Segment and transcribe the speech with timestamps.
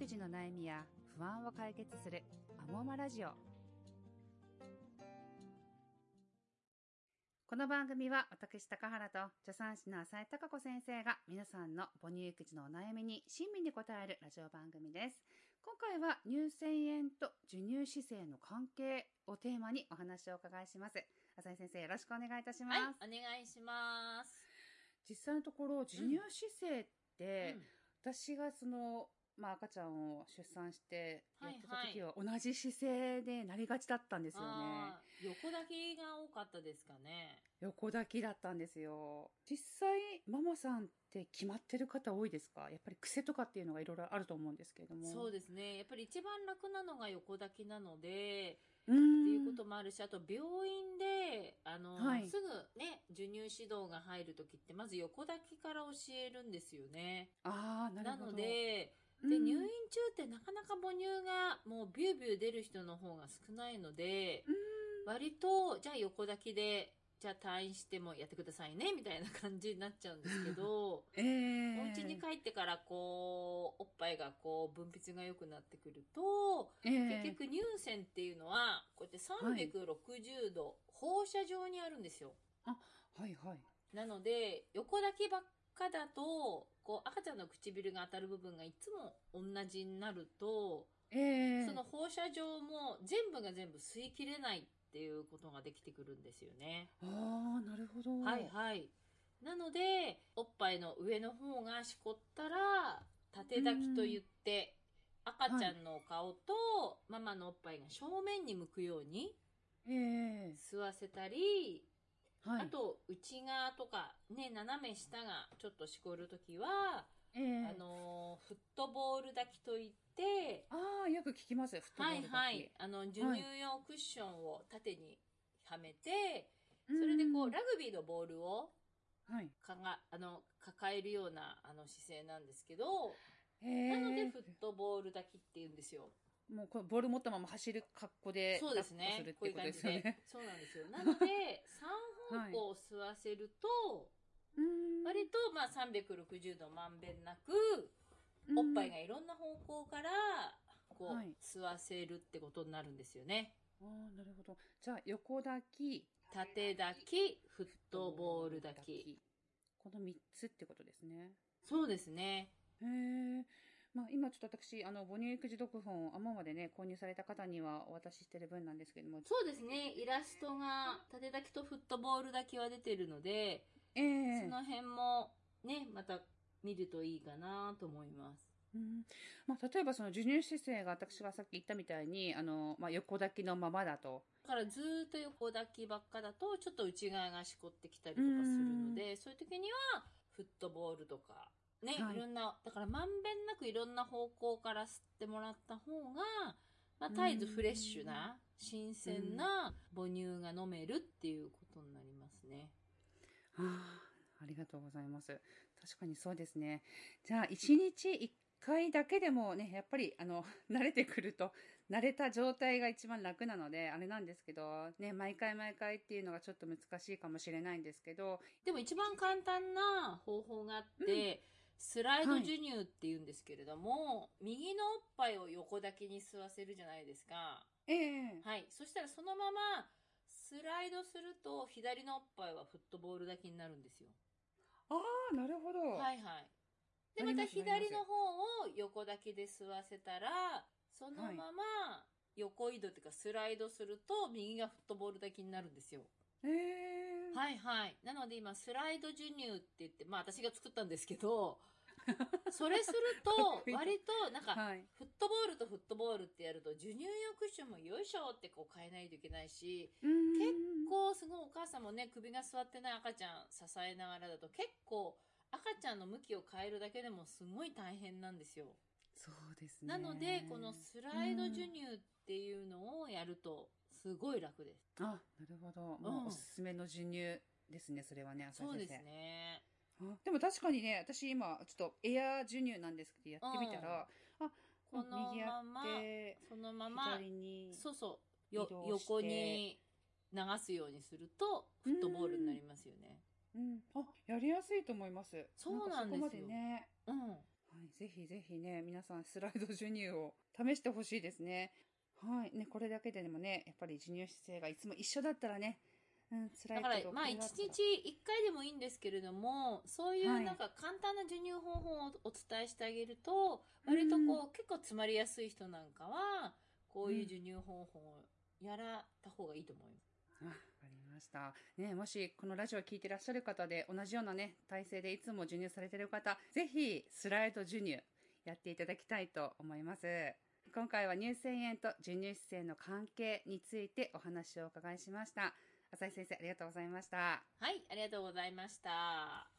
[0.00, 0.86] 育児の悩みや
[1.18, 2.22] 不安を解決する
[2.56, 3.28] アモマラジオ。
[7.46, 15.20] この番組は私高原と助産師の浅井貴子先生が皆さんの母乳育児のお悩みに親身に答えるラジオ番組です。
[15.62, 20.96] 今回は乳腺炎と授乳姿勢の関係をテーマにお話をお伺いします。
[21.36, 24.40] 浅井先生よろしくお願いいたします、はい、お願いします。
[25.10, 26.86] 実際のところ授乳姿勢っ
[27.18, 27.62] て、うん。
[28.02, 29.08] 私がその、
[29.40, 34.46] まあ、赤ちゃんを出産してやってたはい時は同じ姿勢でなりがちだったんですよね。
[34.48, 37.38] あー横抱きが多かったですかね。
[37.60, 39.30] 横抱きだったんですよ。
[39.48, 39.88] 実際
[40.26, 42.70] ママさんって決まってる方多いですか？
[42.70, 45.12] やっぱり癖とかっていうのがいろいろあると思うんですけれども。
[45.12, 45.76] そうですね。
[45.76, 57.28] やっぱり一番楽なのが横抱きなので、っていうこともあるし、あと病院で、あの、はいすぐね、授乳指導が入るときって、まず横抱きから教えるんですよね。
[57.44, 58.24] ああ、なるほど。
[58.24, 59.30] なので、うん。
[59.30, 64.54] で、入院中ってなかなか母乳がもうビュービュー出る人の方が少ないので、うん。
[65.06, 71.80] 割と、じゃあ横抱きで、じゃあ退院してもやってくださいね、みたいな感じになっちゃうんですけど、 ええ。
[71.80, 77.22] お家に帰ってからこう、おっぱいがこう、分泌が良くなってくると、ええ。
[77.22, 82.34] 結局乳腺っていうのは、こうやって360度、放射状にあるんですよ。
[82.64, 83.58] はいはい。
[83.92, 85.42] なので、横抱きばっ
[85.80, 96.90] かだと、こう、赤ちゃんの唇が当たる部分がいつも同じになると、ええその放射状も全部が全部吸い切れないっていうことができてくるんですよね。
[97.02, 98.20] ああ、なるほど。
[98.20, 98.90] はいはい。
[99.42, 104.76] なので、おっぱいの上の方がしこったら、縦抱きと言って、
[105.24, 109.34] 赤ちゃんのお顔とママのおっぱいが正面に向くように
[109.88, 111.82] ええ吸わせたり、
[112.44, 112.62] はい。
[112.62, 121.78] あと内側とかね、斜め下がちょっとしこるときは、ええあのーフットボール抱きと言って、ああ、よく聞きます。
[121.80, 122.70] フットボはいール抱きはい。
[122.78, 125.18] あの、授乳用クッションを縦に
[125.64, 126.50] はめて、
[126.88, 128.72] うんそれでこう、ラグビーのボールを
[129.28, 129.50] はい。
[129.62, 133.20] かが、あの、抱えるような、あの、姿勢なんですけど、
[133.62, 136.10] ええなので、フットボール抱きって言うんですよ。
[136.50, 139.24] もうこれボール持ったまま走る格好でそうです抱っこするねっ。
[139.24, 140.02] てことでこういう感じすよね。。
[140.02, 140.88] でそうなんですよ。
[140.88, 141.62] なので、
[142.30, 144.10] 3方向を吸わせると、
[144.56, 147.90] うん割と、まあ、360度まんべんなく、
[148.56, 150.10] おっぱいがいろんな方向から、
[150.88, 153.54] こう、はい吸わせるってことになるんですよね。
[153.80, 154.56] ああ、なるほど。
[154.82, 159.20] じゃあ、横抱き、縦抱き、フットボール抱き。。
[159.78, 161.32] この3つってことですね。
[161.64, 162.52] そうですね。
[162.82, 163.44] へえ。
[163.94, 169.92] まあ、今ちょっと私、あの、母乳育児読本、アモマでね、購入された方にはお渡ししてる分なんですけども、そうですね。
[169.96, 173.64] イラストが、縦抱きとフットボール抱きは出てるので、
[173.96, 175.32] ええその辺も
[175.64, 176.20] ね、また
[176.62, 178.50] 見るといいかなと思います。
[178.72, 179.02] うん
[179.48, 184.22] まあ、例えばその授乳姿勢が私がさっき言ったみたいに、あの、まあ、横抱きのままだと。
[184.46, 190.04] だからずーっと横抱きばっかだと、ちょっと内側がしこってきたりとかするので、そういう時には、
[190.36, 191.48] フットボールとか、
[191.82, 196.56] ね、はいい、ろんな、だからまんべんなくいろんな方向から吸ってもらった方が、
[196.98, 202.70] まあ、絶えずフレッシュな、新鮮な母乳が飲めるっていうことになりますね。
[203.56, 203.62] あ
[204.40, 205.40] あ、ありがとうございます。
[205.80, 206.82] 確かにそうですね。
[207.24, 211.52] じゃあ、一日一回だけでもね、やっぱり、あの、 慣れてくると、
[211.90, 221.42] 慣れた状態が一番楽なので、あれなんですけど、ね、毎回毎回っていうのがちょっと難しいかもしれないんですけど、でも一番簡単な方法があって、
[221.80, 227.66] スライド授乳って言うんですけれども、右のおっぱいを横抱きに吸わせるじゃないですか。
[227.86, 228.66] ええはい。
[228.68, 229.88] そしたらそのまま、
[230.28, 234.10] スライドすると、左のおっぱいはフットボール抱きになるんですよ。
[234.90, 235.00] あ
[235.32, 235.80] あ、なるほど。
[235.96, 236.50] はいはい。
[237.16, 238.12] で、また左の方
[238.62, 240.66] を横抱きで吸わせたら、
[240.98, 242.04] そのまま
[242.36, 246.02] 横移動っていうかスライドすると、右がフットボール抱きになるんですよ。
[246.44, 247.96] ええはいはい。
[248.04, 251.60] なので今、スライド授乳って言って、まあ私が作ったんですけど、
[252.50, 254.86] それすると割と、なんか、はい。
[254.98, 265.16] フットボールとフットボールってやると、授乳用クッションもよいしょってこう変えないといけないし、結結構すごいお母さんもね、首が座ってない赤ちゃん支えながらだと結構
[265.52, 268.66] 赤ちゃんの向きを変えるだけでもすごい大変なんですよ。
[269.14, 269.88] そうですね。
[269.88, 273.70] なので、このスライド授乳っていうのをやると
[274.02, 274.94] すごい楽です。
[274.98, 275.18] あ、な
[275.48, 275.98] るほど。
[276.00, 278.70] まあ、おすすめの授乳ですね、それはね、浅井先生。
[278.70, 279.62] そうですね。
[280.00, 284.06] あでも確かにね、私今、ちょっとエア授乳なんですけど、やってみたら、
[284.40, 284.50] あ、
[284.90, 285.84] このまま
[286.48, 287.74] そのまま、左に。
[287.74, 288.18] そうそ
[288.50, 289.78] う、よ横に
[290.32, 293.20] 流すようにすると、フットボールになりますよね。
[293.54, 293.82] うん。
[293.94, 295.46] あ、やりやすいと思います。
[295.56, 296.88] そうなんですよかそこまでね。
[297.06, 297.30] うん。
[297.30, 301.72] はいぜひぜひね、皆さんスライド授乳を試してほしいですね。
[302.22, 302.56] はい。
[302.56, 305.78] ね、これだけでもね、やっぱり授乳姿勢がいつも一緒だったらね、
[306.32, 306.82] うん、辛い。
[306.82, 316.52] だからまあ1これだったら日1回でもいいんですけれどもそういはいうなんか簡単な授乳方法をお伝えしてあげると割とこう結構詰まりやすい人なんかは
[316.88, 318.24] こういう授乳方法を
[318.62, 320.10] やらた方がいいと思います。
[320.42, 321.54] あわかりました。
[321.76, 327.98] ね、もしこのラジオを聞いてらっしゃる方で同じようなね、体勢でいつも授乳されてる方、ぜひスライド授乳
[328.44, 330.06] やっていただきたいと思います。
[330.72, 335.54] 今回は乳腺炎と授乳姿勢の関係についてお話をお伺いしました。
[335.90, 337.44] 浅井先生、ありがとうございました。
[337.58, 339.50] はい、ありがとうございました。